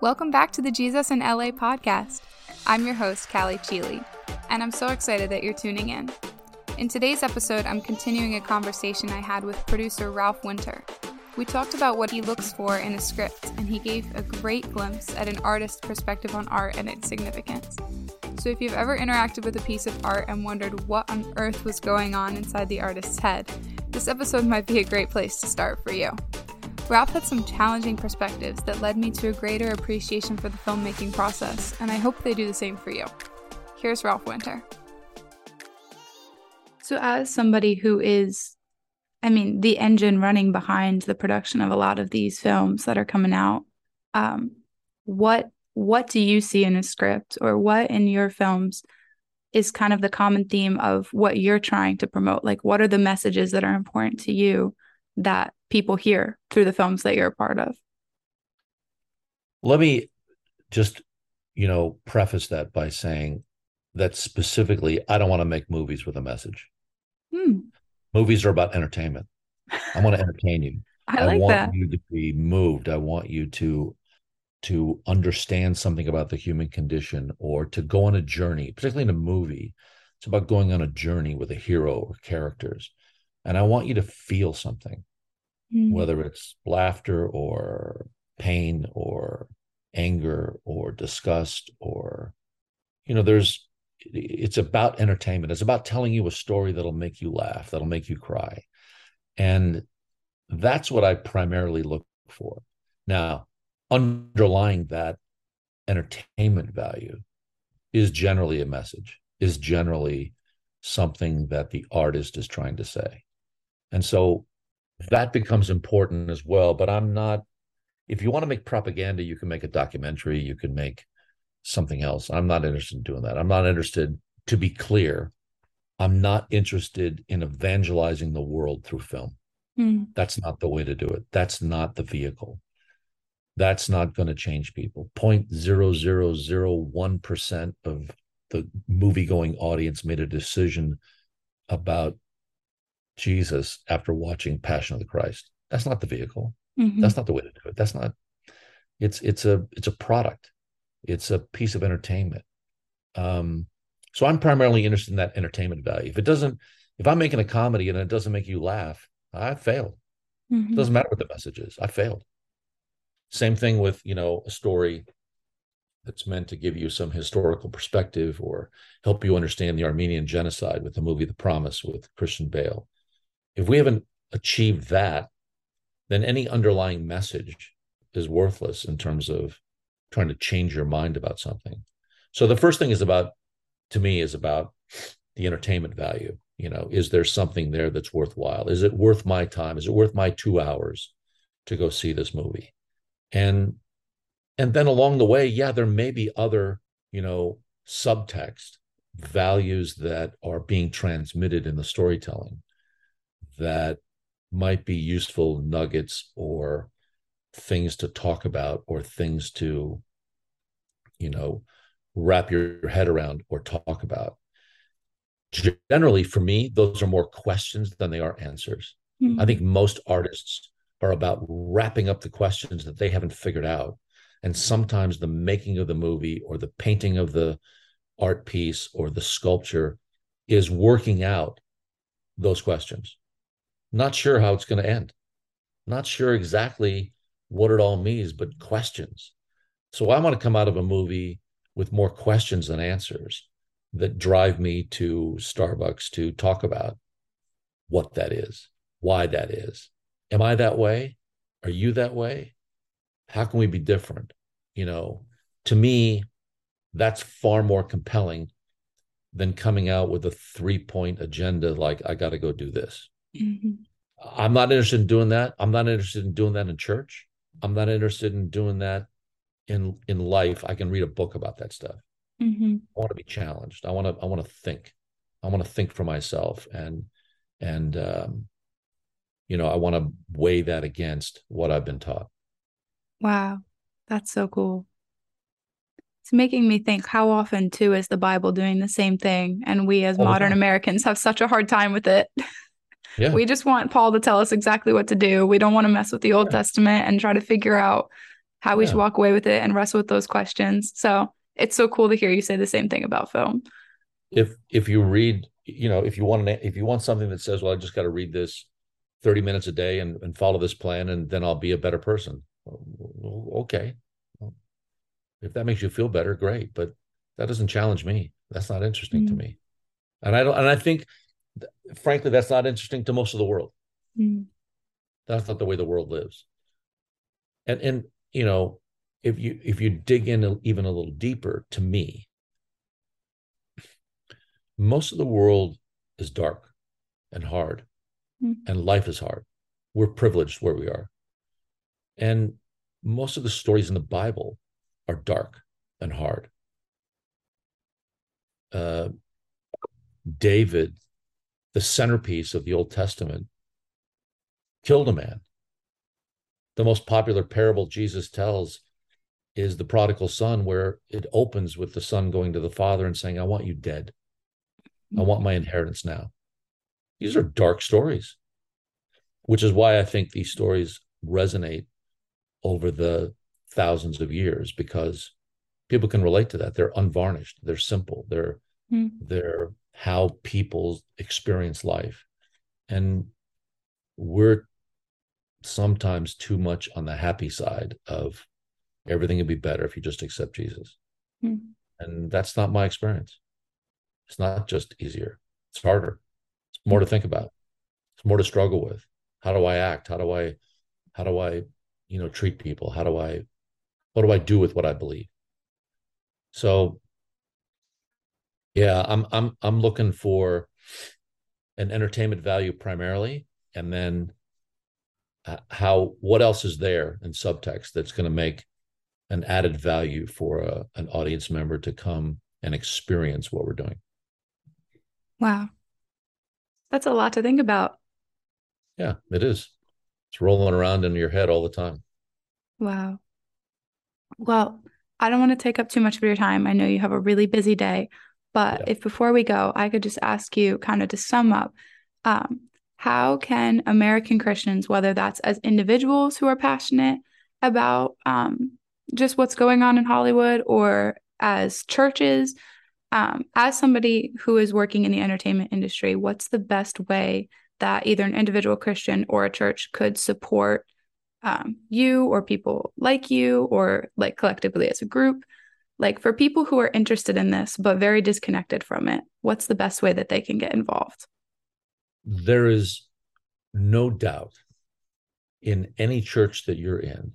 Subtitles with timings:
[0.00, 2.20] Welcome back to the Jesus in LA podcast.
[2.66, 4.04] I'm your host, Callie Cheely,
[4.50, 6.10] and I'm so excited that you're tuning in.
[6.78, 10.84] In today's episode, I'm continuing a conversation I had with producer Ralph Winter.
[11.36, 14.70] We talked about what he looks for in a script, and he gave a great
[14.72, 17.76] glimpse at an artist's perspective on art and its significance.
[18.40, 21.64] So, if you've ever interacted with a piece of art and wondered what on earth
[21.64, 23.46] was going on inside the artist's head,
[23.90, 26.10] this episode might be a great place to start for you.
[26.90, 31.14] Ralph had some challenging perspectives that led me to a greater appreciation for the filmmaking
[31.14, 33.06] process, and I hope they do the same for you.
[33.78, 34.62] Here's Ralph Winter.
[36.82, 38.56] So, as somebody who is,
[39.22, 42.98] I mean, the engine running behind the production of a lot of these films that
[42.98, 43.64] are coming out,
[44.12, 44.50] um,
[45.04, 48.82] what what do you see in a script, or what in your films
[49.54, 52.44] is kind of the common theme of what you're trying to promote?
[52.44, 54.74] Like, what are the messages that are important to you
[55.16, 57.74] that people hear through the films that you're a part of.
[59.60, 60.08] Let me
[60.70, 61.02] just,
[61.56, 63.42] you know, preface that by saying
[63.96, 66.68] that specifically, I don't want to make movies with a message.
[67.34, 67.58] Hmm.
[68.12, 69.26] Movies are about entertainment.
[69.96, 70.78] I want to entertain you.
[71.08, 71.74] I, like I want that.
[71.74, 72.88] you to be moved.
[72.88, 73.96] I want you to
[74.62, 79.10] to understand something about the human condition or to go on a journey, particularly in
[79.10, 79.74] a movie.
[80.18, 82.92] It's about going on a journey with a hero or characters.
[83.44, 85.02] And I want you to feel something
[85.74, 85.92] mm.
[85.92, 88.06] whether it's laughter or
[88.38, 89.48] pain or
[89.94, 92.32] anger or disgust or
[93.06, 93.68] you know there's
[94.06, 95.50] it's about entertainment.
[95.50, 98.62] It's about telling you a story that'll make you laugh that'll make you cry.
[99.36, 99.82] And
[100.50, 102.62] that's what i primarily look for.
[103.06, 103.46] Now
[103.90, 105.16] underlying that
[105.86, 107.20] entertainment value
[107.92, 110.34] is generally a message is generally
[110.80, 113.24] something that the artist is trying to say.
[113.92, 114.46] And so
[115.10, 116.74] that becomes important as well.
[116.74, 117.42] But I'm not,
[118.08, 121.04] if you want to make propaganda, you can make a documentary, you can make
[121.62, 122.30] something else.
[122.30, 123.38] I'm not interested in doing that.
[123.38, 125.32] I'm not interested, to be clear,
[125.98, 129.36] I'm not interested in evangelizing the world through film.
[129.78, 130.08] Mm.
[130.14, 131.24] That's not the way to do it.
[131.32, 132.60] That's not the vehicle.
[133.56, 135.10] That's not going to change people.
[135.14, 138.10] Point zero zero zero one percent of
[138.50, 140.98] the movie going audience made a decision
[141.68, 142.16] about
[143.16, 145.50] Jesus after watching Passion of the Christ.
[145.70, 146.54] That's not the vehicle.
[146.78, 147.00] Mm-hmm.
[147.00, 147.76] That's not the way to do it.
[147.76, 148.12] That's not.
[149.00, 150.50] It's it's a it's a product.
[151.02, 152.42] It's a piece of entertainment.
[153.14, 153.66] Um,
[154.14, 156.10] so I'm primarily interested in that entertainment value.
[156.10, 156.58] If it doesn't,
[156.98, 159.96] if I'm making a comedy and it doesn't make you laugh, I failed.
[160.52, 160.72] Mm-hmm.
[160.72, 161.76] It doesn't matter what the message is.
[161.80, 162.22] I failed.
[163.30, 165.04] Same thing with you know a story
[166.04, 168.70] that's meant to give you some historical perspective or
[169.02, 172.86] help you understand the Armenian genocide with the movie The Promise with Christian Bale
[173.56, 175.28] if we haven't achieved that,
[176.08, 177.72] then any underlying message
[178.12, 179.58] is worthless in terms of
[180.10, 181.82] trying to change your mind about something.
[182.32, 183.32] So the first thing is about,
[183.90, 184.72] to me, is about
[185.36, 186.36] the entertainment value.
[186.56, 188.68] You know, is there something there that's worthwhile?
[188.68, 189.76] Is it worth my time?
[189.76, 191.12] Is it worth my two hours
[191.66, 192.72] to go see this movie?
[193.32, 193.74] And
[194.56, 198.78] and then along the way, yeah, there may be other, you know, subtext
[199.16, 202.62] values that are being transmitted in the storytelling
[203.58, 203.98] that
[204.54, 206.88] might be useful nuggets or
[207.52, 210.00] things to talk about or things to
[211.18, 211.62] you know
[212.14, 214.36] wrap your head around or talk about.
[215.90, 218.96] Generally for me those are more questions than they are answers.
[219.22, 219.40] Mm-hmm.
[219.40, 223.98] i think most artists are about wrapping up the questions that they haven't figured out.
[224.42, 227.58] And sometimes the making of the movie or the painting of the
[228.18, 229.98] art piece or the sculpture
[230.48, 231.60] is working out
[232.36, 233.16] those questions
[233.94, 235.12] not sure how it's going to end.
[235.86, 237.12] Not sure exactly
[237.48, 239.32] what it all means, but questions.
[239.92, 241.40] So I want to come out of a movie
[241.76, 243.48] with more questions than answers
[243.92, 246.98] that drive me to Starbucks to talk about
[247.88, 248.68] what that is,
[249.00, 249.90] why that is.
[250.32, 251.16] Am I that way?
[251.62, 252.54] Are you that way?
[253.28, 254.32] How can we be different?
[254.74, 255.26] You know,
[255.66, 256.24] to me,
[256.94, 258.50] that's far more compelling
[259.32, 263.08] than coming out with a three point agenda like, I got to go do this.
[263.36, 263.72] Mm-hmm.
[264.24, 265.54] I'm not interested in doing that.
[265.58, 267.26] I'm not interested in doing that in church.
[267.62, 269.06] I'm not interested in doing that
[269.68, 270.64] in in life.
[270.66, 271.96] I can read a book about that stuff.
[272.40, 272.76] Mm-hmm.
[272.96, 273.86] I want to be challenged.
[273.86, 274.94] I want to I want to think.
[275.42, 277.04] I want to think for myself and
[277.60, 278.46] and um,
[279.48, 282.28] you know I want to weigh that against what I've been taught.
[283.20, 283.58] Wow,
[284.08, 284.86] that's so cool.
[286.22, 289.86] It's making me think how often too is the Bible doing the same thing, and
[289.86, 292.28] we as All modern Americans have such a hard time with it.
[293.18, 293.32] Yeah.
[293.32, 295.46] We just want Paul to tell us exactly what to do.
[295.46, 296.58] We don't want to mess with the Old yeah.
[296.58, 298.10] Testament and try to figure out
[298.60, 298.90] how we yeah.
[298.90, 300.92] should walk away with it and wrestle with those questions.
[300.94, 303.62] So it's so cool to hear you say the same thing about film.
[304.30, 307.40] If if you read, you know, if you want an, if you want something that
[307.40, 308.66] says, well, I just got to read this
[309.22, 311.98] 30 minutes a day and, and follow this plan and then I'll be a better
[311.98, 312.42] person.
[312.66, 313.94] Okay.
[315.42, 316.72] If that makes you feel better, great.
[316.74, 316.94] But
[317.36, 318.32] that doesn't challenge me.
[318.50, 319.38] That's not interesting mm-hmm.
[319.38, 319.58] to me.
[320.22, 321.06] And I don't and I think
[322.02, 323.72] frankly, that's not interesting to most of the world.
[324.18, 324.42] Mm-hmm.
[325.26, 326.46] That's not the way the world lives.
[327.66, 328.80] And and you know,
[329.22, 332.28] if you if you dig in even a little deeper, to me,
[334.76, 335.76] most of the world
[336.18, 336.68] is dark
[337.32, 337.84] and hard,
[338.42, 338.60] mm-hmm.
[338.66, 339.44] and life is hard.
[339.94, 341.08] We're privileged where we are,
[342.18, 342.54] and
[343.02, 344.58] most of the stories in the Bible
[345.08, 345.60] are dark
[346.00, 346.48] and hard.
[348.72, 349.10] Uh,
[350.38, 350.96] David,
[351.74, 353.46] the centerpiece of the Old Testament,
[354.84, 355.40] killed a man.
[356.76, 358.80] The most popular parable Jesus tells
[359.54, 363.16] is the prodigal son, where it opens with the son going to the father and
[363.16, 364.12] saying, I want you dead.
[365.16, 366.32] I want my inheritance now.
[367.20, 368.36] These are dark stories,
[369.42, 371.86] which is why I think these stories resonate
[372.64, 373.34] over the
[373.70, 375.32] thousands of years because
[375.88, 376.74] people can relate to that.
[376.74, 378.58] They're unvarnished, they're simple, they're
[378.92, 379.10] mm.
[379.20, 382.24] they're how people experience life.
[382.88, 383.26] And
[384.16, 384.66] we're
[385.62, 388.44] sometimes too much on the happy side of
[389.08, 390.96] everything would be better if you just accept Jesus.
[391.42, 391.60] Mm.
[392.00, 393.38] And that's not my experience.
[394.28, 395.38] It's not just easier,
[395.70, 396.18] it's harder.
[396.70, 397.52] It's more to think about.
[398.16, 399.04] It's more to struggle with.
[399.40, 400.08] How do I act?
[400.08, 400.56] How do I
[401.12, 401.62] how do I,
[402.08, 402.90] you know, treat people?
[402.90, 403.42] How do I
[404.12, 405.26] what do I do with what I believe?
[406.50, 407.00] So
[408.74, 410.68] yeah, I'm I'm I'm looking for
[411.76, 414.32] an entertainment value primarily, and then
[415.46, 418.64] uh, how what else is there in subtext that's going to make
[419.30, 423.96] an added value for a, an audience member to come and experience what we're doing.
[425.40, 425.68] Wow,
[426.90, 427.98] that's a lot to think about.
[428.96, 429.70] Yeah, it is.
[430.30, 432.02] It's rolling around in your head all the time.
[432.78, 433.18] Wow.
[434.38, 434.82] Well,
[435.20, 436.66] I don't want to take up too much of your time.
[436.66, 438.08] I know you have a really busy day,
[438.54, 438.92] but yeah.
[438.92, 441.74] if before we go, I could just ask you kind of to sum up
[442.24, 442.60] um,
[442.96, 447.18] how can American Christians, whether that's as individuals who are passionate
[447.60, 448.78] about um,
[449.12, 452.54] just what's going on in Hollywood or as churches,
[453.12, 457.48] um, as somebody who is working in the entertainment industry, what's the best way
[457.80, 460.86] that either an individual Christian or a church could support
[461.42, 465.44] um, you or people like you or like collectively as a group
[465.98, 469.74] like for people who are interested in this but very disconnected from it what's the
[469.74, 471.26] best way that they can get involved?
[472.24, 473.06] There is
[473.74, 474.54] no doubt
[475.60, 477.32] in any church that you're in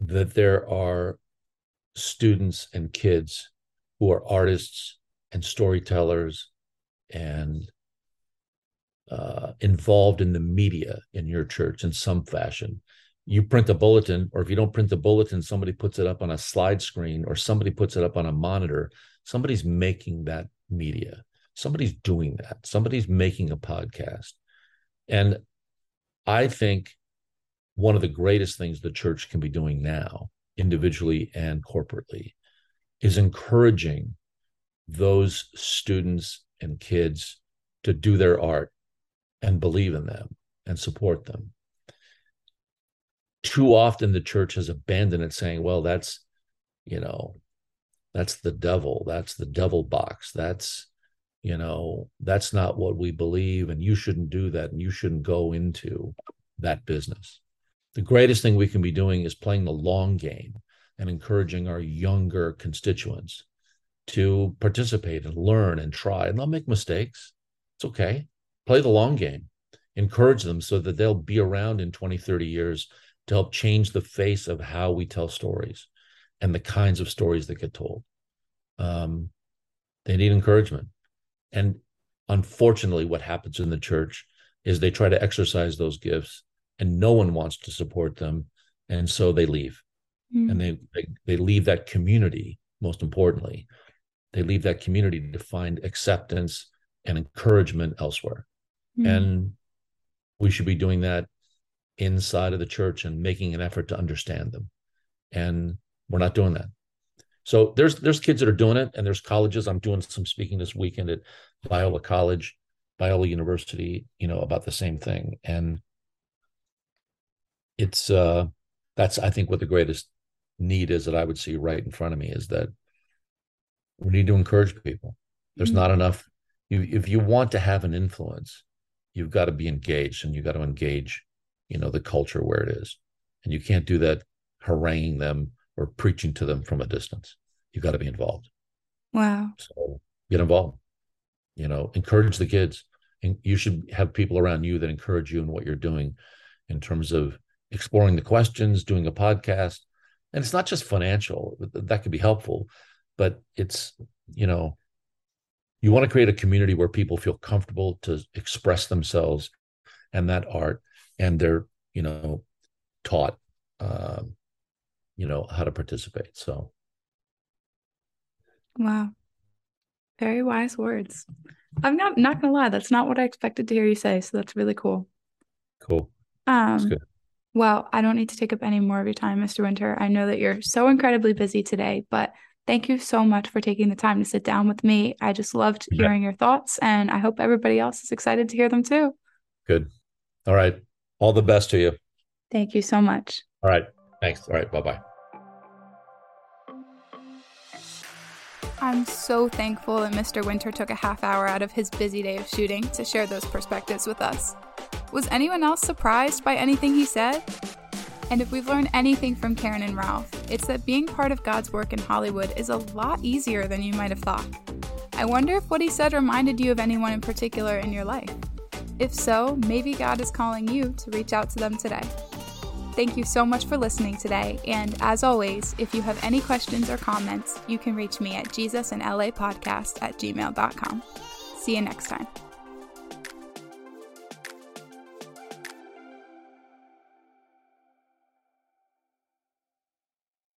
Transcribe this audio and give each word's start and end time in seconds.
that 0.00 0.34
there 0.34 0.68
are 0.68 1.18
students 1.94 2.66
and 2.74 2.92
kids 2.92 3.50
who 4.00 4.10
are 4.10 4.28
artists 4.28 4.98
and 5.30 5.44
storytellers 5.44 6.50
and 7.10 7.70
uh, 9.10 9.52
involved 9.60 10.20
in 10.20 10.32
the 10.32 10.40
media 10.40 10.98
in 11.12 11.28
your 11.28 11.44
church 11.44 11.84
in 11.84 11.92
some 11.92 12.24
fashion 12.24 12.80
you 13.24 13.42
print 13.42 13.68
a 13.68 13.74
bulletin, 13.74 14.28
or 14.32 14.42
if 14.42 14.50
you 14.50 14.56
don't 14.56 14.72
print 14.72 14.90
the 14.90 14.96
bulletin, 14.96 15.42
somebody 15.42 15.72
puts 15.72 15.98
it 15.98 16.06
up 16.06 16.22
on 16.22 16.30
a 16.30 16.38
slide 16.38 16.82
screen 16.82 17.24
or 17.26 17.36
somebody 17.36 17.70
puts 17.70 17.96
it 17.96 18.02
up 18.02 18.16
on 18.16 18.26
a 18.26 18.32
monitor. 18.32 18.90
Somebody's 19.24 19.64
making 19.64 20.24
that 20.24 20.46
media. 20.68 21.22
Somebody's 21.54 21.94
doing 21.94 22.36
that. 22.38 22.66
Somebody's 22.66 23.08
making 23.08 23.50
a 23.50 23.56
podcast. 23.56 24.32
And 25.08 25.38
I 26.26 26.48
think 26.48 26.90
one 27.74 27.94
of 27.94 28.00
the 28.00 28.08
greatest 28.08 28.58
things 28.58 28.80
the 28.80 28.90
church 28.90 29.30
can 29.30 29.40
be 29.40 29.48
doing 29.48 29.82
now, 29.82 30.30
individually 30.56 31.30
and 31.34 31.64
corporately, 31.64 32.34
is 33.00 33.18
encouraging 33.18 34.14
those 34.88 35.48
students 35.54 36.44
and 36.60 36.80
kids 36.80 37.40
to 37.84 37.92
do 37.92 38.16
their 38.16 38.40
art 38.40 38.72
and 39.42 39.60
believe 39.60 39.94
in 39.94 40.06
them 40.06 40.36
and 40.66 40.78
support 40.78 41.24
them 41.24 41.52
too 43.42 43.74
often 43.74 44.12
the 44.12 44.20
church 44.20 44.54
has 44.54 44.68
abandoned 44.68 45.22
it 45.22 45.32
saying 45.32 45.62
well 45.62 45.82
that's 45.82 46.20
you 46.84 47.00
know 47.00 47.34
that's 48.14 48.36
the 48.36 48.52
devil 48.52 49.04
that's 49.06 49.34
the 49.34 49.46
devil 49.46 49.82
box 49.82 50.32
that's 50.32 50.86
you 51.42 51.56
know 51.56 52.08
that's 52.20 52.52
not 52.52 52.78
what 52.78 52.96
we 52.96 53.10
believe 53.10 53.68
and 53.68 53.82
you 53.82 53.94
shouldn't 53.94 54.30
do 54.30 54.50
that 54.50 54.70
and 54.70 54.80
you 54.80 54.90
shouldn't 54.90 55.22
go 55.22 55.52
into 55.52 56.14
that 56.62 56.86
business. 56.86 57.40
The 57.94 58.02
greatest 58.02 58.42
thing 58.42 58.56
we 58.56 58.68
can 58.68 58.80
be 58.80 58.92
doing 58.92 59.24
is 59.24 59.34
playing 59.34 59.64
the 59.64 59.72
long 59.72 60.16
game 60.16 60.54
and 60.98 61.10
encouraging 61.10 61.68
our 61.68 61.80
younger 61.80 62.52
constituents 62.52 63.44
to 64.08 64.56
participate 64.60 65.26
and 65.26 65.36
learn 65.36 65.78
and 65.78 65.92
try 65.92 66.26
and 66.26 66.38
they'll 66.38 66.46
make 66.46 66.66
mistakes. 66.66 67.32
It's 67.76 67.84
okay. 67.84 68.26
Play 68.66 68.80
the 68.80 68.88
long 68.88 69.16
game. 69.16 69.48
Encourage 69.94 70.42
them 70.42 70.60
so 70.60 70.78
that 70.78 70.96
they'll 70.96 71.14
be 71.14 71.38
around 71.38 71.80
in 71.80 71.92
20 71.92 72.16
30 72.16 72.46
years 72.46 72.88
to 73.26 73.34
help 73.34 73.52
change 73.52 73.92
the 73.92 74.00
face 74.00 74.48
of 74.48 74.60
how 74.60 74.92
we 74.92 75.06
tell 75.06 75.28
stories 75.28 75.86
and 76.40 76.54
the 76.54 76.60
kinds 76.60 77.00
of 77.00 77.08
stories 77.08 77.46
that 77.46 77.60
get 77.60 77.72
told. 77.72 78.02
Um, 78.78 79.30
they 80.04 80.16
need 80.16 80.32
encouragement. 80.32 80.88
And 81.52 81.76
unfortunately, 82.28 83.04
what 83.04 83.22
happens 83.22 83.60
in 83.60 83.70
the 83.70 83.78
church 83.78 84.26
is 84.64 84.80
they 84.80 84.90
try 84.90 85.08
to 85.08 85.22
exercise 85.22 85.76
those 85.76 85.98
gifts 85.98 86.42
and 86.78 86.98
no 86.98 87.12
one 87.12 87.34
wants 87.34 87.58
to 87.58 87.70
support 87.70 88.16
them. 88.16 88.46
And 88.88 89.08
so 89.08 89.32
they 89.32 89.46
leave. 89.46 89.80
Mm. 90.34 90.50
And 90.50 90.60
they, 90.60 90.78
they 90.94 91.06
they 91.26 91.36
leave 91.36 91.66
that 91.66 91.86
community, 91.86 92.58
most 92.80 93.02
importantly. 93.02 93.66
They 94.32 94.42
leave 94.42 94.62
that 94.62 94.80
community 94.80 95.30
to 95.30 95.38
find 95.38 95.78
acceptance 95.84 96.70
and 97.04 97.18
encouragement 97.18 97.94
elsewhere. 98.00 98.46
Mm. 98.98 99.16
And 99.16 99.52
we 100.38 100.50
should 100.50 100.66
be 100.66 100.74
doing 100.74 101.02
that 101.02 101.26
inside 101.98 102.52
of 102.52 102.58
the 102.58 102.66
church 102.66 103.04
and 103.04 103.22
making 103.22 103.54
an 103.54 103.60
effort 103.60 103.88
to 103.88 103.98
understand 103.98 104.52
them. 104.52 104.70
And 105.32 105.78
we're 106.08 106.18
not 106.18 106.34
doing 106.34 106.54
that. 106.54 106.66
So 107.44 107.72
there's 107.76 107.96
there's 107.96 108.20
kids 108.20 108.40
that 108.40 108.48
are 108.48 108.52
doing 108.52 108.76
it, 108.76 108.90
and 108.94 109.04
there's 109.06 109.20
colleges. 109.20 109.66
I'm 109.66 109.80
doing 109.80 110.00
some 110.00 110.26
speaking 110.26 110.58
this 110.58 110.74
weekend 110.74 111.10
at 111.10 111.20
Biola 111.66 112.02
College, 112.02 112.56
Biola 113.00 113.28
University, 113.28 114.06
you 114.18 114.28
know, 114.28 114.40
about 114.40 114.64
the 114.64 114.70
same 114.70 114.98
thing. 114.98 115.38
And 115.42 115.80
it's 117.78 118.10
uh 118.10 118.46
that's 118.96 119.18
I 119.18 119.30
think 119.30 119.50
what 119.50 119.60
the 119.60 119.66
greatest 119.66 120.08
need 120.58 120.90
is 120.90 121.06
that 121.06 121.16
I 121.16 121.24
would 121.24 121.38
see 121.38 121.56
right 121.56 121.84
in 121.84 121.90
front 121.90 122.12
of 122.12 122.20
me 122.20 122.28
is 122.28 122.48
that 122.48 122.68
we 123.98 124.12
need 124.12 124.26
to 124.28 124.34
encourage 124.34 124.80
people. 124.82 125.16
There's 125.56 125.70
mm-hmm. 125.70 125.78
not 125.78 125.90
enough. 125.90 126.28
You, 126.68 126.86
if 126.90 127.08
you 127.08 127.18
want 127.18 127.52
to 127.52 127.58
have 127.58 127.84
an 127.84 127.94
influence, 127.94 128.64
you've 129.14 129.30
got 129.30 129.46
to 129.46 129.52
be 129.52 129.68
engaged 129.68 130.24
and 130.24 130.34
you've 130.34 130.44
got 130.44 130.52
to 130.52 130.62
engage, 130.62 131.22
you 131.72 131.78
know, 131.78 131.88
the 131.88 132.00
culture 132.00 132.40
where 132.40 132.60
it 132.60 132.76
is. 132.76 132.98
And 133.44 133.52
you 133.52 133.60
can't 133.60 133.86
do 133.86 133.96
that 133.98 134.22
haranguing 134.60 135.16
them 135.16 135.52
or 135.78 135.86
preaching 135.86 136.34
to 136.34 136.44
them 136.44 136.62
from 136.62 136.82
a 136.82 136.86
distance. 136.86 137.36
You've 137.72 137.82
got 137.82 137.92
to 137.92 137.98
be 137.98 138.06
involved. 138.06 138.50
Wow. 139.14 139.52
So 139.58 140.00
get 140.30 140.40
involved. 140.40 140.76
You 141.56 141.68
know, 141.68 141.90
encourage 141.94 142.36
the 142.36 142.46
kids. 142.46 142.84
And 143.22 143.38
you 143.42 143.56
should 143.56 143.88
have 143.90 144.12
people 144.12 144.38
around 144.38 144.64
you 144.64 144.78
that 144.80 144.90
encourage 144.90 145.32
you 145.32 145.40
in 145.40 145.46
what 145.46 145.64
you're 145.64 145.74
doing 145.76 146.16
in 146.68 146.78
terms 146.78 147.10
of 147.10 147.38
exploring 147.70 148.16
the 148.16 148.22
questions, 148.22 148.84
doing 148.84 149.06
a 149.06 149.12
podcast. 149.12 149.78
And 150.34 150.44
it's 150.44 150.52
not 150.52 150.66
just 150.66 150.84
financial, 150.84 151.56
that 151.72 152.02
could 152.02 152.12
be 152.12 152.18
helpful, 152.18 152.66
but 153.16 153.40
it's, 153.56 153.94
you 154.28 154.46
know, 154.46 154.76
you 155.80 155.90
want 155.90 156.04
to 156.04 156.10
create 156.10 156.28
a 156.28 156.34
community 156.34 156.74
where 156.74 156.88
people 156.88 157.16
feel 157.16 157.34
comfortable 157.34 157.98
to 158.02 158.20
express 158.34 158.88
themselves 158.88 159.50
and 160.12 160.28
that 160.28 160.44
art 160.50 160.82
and 161.18 161.38
they're, 161.38 161.66
you 161.94 162.02
know, 162.02 162.42
taught, 163.04 163.38
um, 163.80 164.36
you 165.16 165.26
know, 165.26 165.46
how 165.50 165.64
to 165.64 165.72
participate. 165.72 166.36
So, 166.36 166.72
wow. 168.78 169.10
Very 170.18 170.42
wise 170.42 170.78
words. 170.78 171.26
I'm 171.82 171.96
not 171.96 172.16
not 172.16 172.40
gonna 172.40 172.52
lie, 172.52 172.68
that's 172.68 172.90
not 172.90 173.08
what 173.08 173.18
I 173.18 173.24
expected 173.24 173.68
to 173.68 173.74
hear 173.74 173.86
you 173.86 173.94
say. 173.94 174.20
So 174.20 174.36
that's 174.36 174.56
really 174.56 174.74
cool. 174.74 175.08
Cool. 175.80 176.10
Um, 176.46 176.92
well, 177.54 177.88
I 177.92 178.02
don't 178.02 178.16
need 178.16 178.30
to 178.30 178.36
take 178.36 178.52
up 178.52 178.62
any 178.62 178.80
more 178.80 179.00
of 179.00 179.06
your 179.06 179.14
time, 179.14 179.40
Mr. 179.40 179.62
Winter. 179.64 179.96
I 179.98 180.08
know 180.08 180.26
that 180.26 180.38
you're 180.38 180.62
so 180.62 180.88
incredibly 180.88 181.32
busy 181.32 181.62
today, 181.62 182.04
but 182.10 182.32
thank 182.66 182.88
you 182.88 182.98
so 182.98 183.24
much 183.24 183.48
for 183.48 183.60
taking 183.60 183.88
the 183.88 183.96
time 183.96 184.22
to 184.22 184.28
sit 184.28 184.44
down 184.44 184.68
with 184.68 184.84
me. 184.84 185.16
I 185.20 185.32
just 185.32 185.54
loved 185.54 185.86
hearing 185.90 186.22
your 186.22 186.34
thoughts, 186.34 186.78
and 186.78 187.10
I 187.10 187.18
hope 187.18 187.40
everybody 187.40 187.78
else 187.78 188.04
is 188.04 188.12
excited 188.12 188.48
to 188.50 188.56
hear 188.56 188.68
them 188.68 188.82
too. 188.82 189.14
Good. 189.66 189.90
All 190.46 190.54
right. 190.54 190.80
All 191.22 191.32
the 191.32 191.40
best 191.40 191.70
to 191.70 191.78
you. 191.78 191.92
Thank 192.50 192.74
you 192.74 192.82
so 192.82 193.00
much. 193.00 193.44
All 193.62 193.70
right. 193.70 193.84
Thanks. 194.20 194.48
All 194.48 194.56
right. 194.56 194.68
Bye 194.72 194.80
bye. 194.80 195.00
I'm 198.80 199.06
so 199.06 199.48
thankful 199.48 200.00
that 200.00 200.14
Mr. 200.14 200.44
Winter 200.44 200.72
took 200.72 200.90
a 200.90 200.96
half 200.96 201.22
hour 201.22 201.46
out 201.46 201.62
of 201.62 201.70
his 201.70 201.90
busy 201.90 202.24
day 202.24 202.38
of 202.38 202.48
shooting 202.48 202.82
to 202.88 203.04
share 203.04 203.28
those 203.28 203.44
perspectives 203.44 204.04
with 204.04 204.20
us. 204.20 204.56
Was 205.12 205.28
anyone 205.30 205.62
else 205.62 205.82
surprised 205.82 206.42
by 206.42 206.56
anything 206.56 206.92
he 206.92 207.04
said? 207.04 207.40
And 208.32 208.42
if 208.42 208.50
we've 208.50 208.66
learned 208.66 208.90
anything 208.92 209.36
from 209.36 209.54
Karen 209.54 209.82
and 209.82 209.96
Ralph, 209.96 210.28
it's 210.50 210.66
that 210.66 210.84
being 210.84 211.06
part 211.06 211.30
of 211.30 211.44
God's 211.44 211.72
work 211.72 211.92
in 211.92 212.00
Hollywood 212.00 212.52
is 212.56 212.68
a 212.68 212.78
lot 212.78 213.20
easier 213.22 213.68
than 213.68 213.80
you 213.80 213.92
might 213.92 214.10
have 214.10 214.18
thought. 214.18 214.48
I 215.12 215.24
wonder 215.24 215.54
if 215.54 215.70
what 215.70 215.80
he 215.80 215.88
said 215.88 216.14
reminded 216.14 216.58
you 216.58 216.72
of 216.72 216.80
anyone 216.80 217.12
in 217.12 217.20
particular 217.20 217.78
in 217.78 217.92
your 217.92 218.04
life. 218.04 218.34
If 219.02 219.12
so, 219.12 219.56
maybe 219.66 219.94
God 219.94 220.20
is 220.20 220.30
calling 220.30 220.68
you 220.68 220.94
to 220.96 221.10
reach 221.10 221.32
out 221.32 221.50
to 221.50 221.56
them 221.56 221.76
today. 221.76 222.02
Thank 222.94 223.16
you 223.16 223.24
so 223.24 223.44
much 223.44 223.66
for 223.66 223.76
listening 223.76 224.16
today. 224.16 224.60
And 224.64 224.96
as 225.00 225.24
always, 225.24 225.74
if 225.76 225.92
you 225.92 226.02
have 226.02 226.22
any 226.22 226.40
questions 226.40 226.88
or 226.88 226.98
comments, 226.98 227.58
you 227.66 227.78
can 227.78 227.96
reach 227.96 228.20
me 228.20 228.36
at 228.36 228.50
jesusinlapodcast 228.50 230.00
at 230.02 230.18
gmail.com. 230.20 231.02
See 231.56 231.74
you 231.74 231.82
next 231.82 232.10
time. 232.10 232.28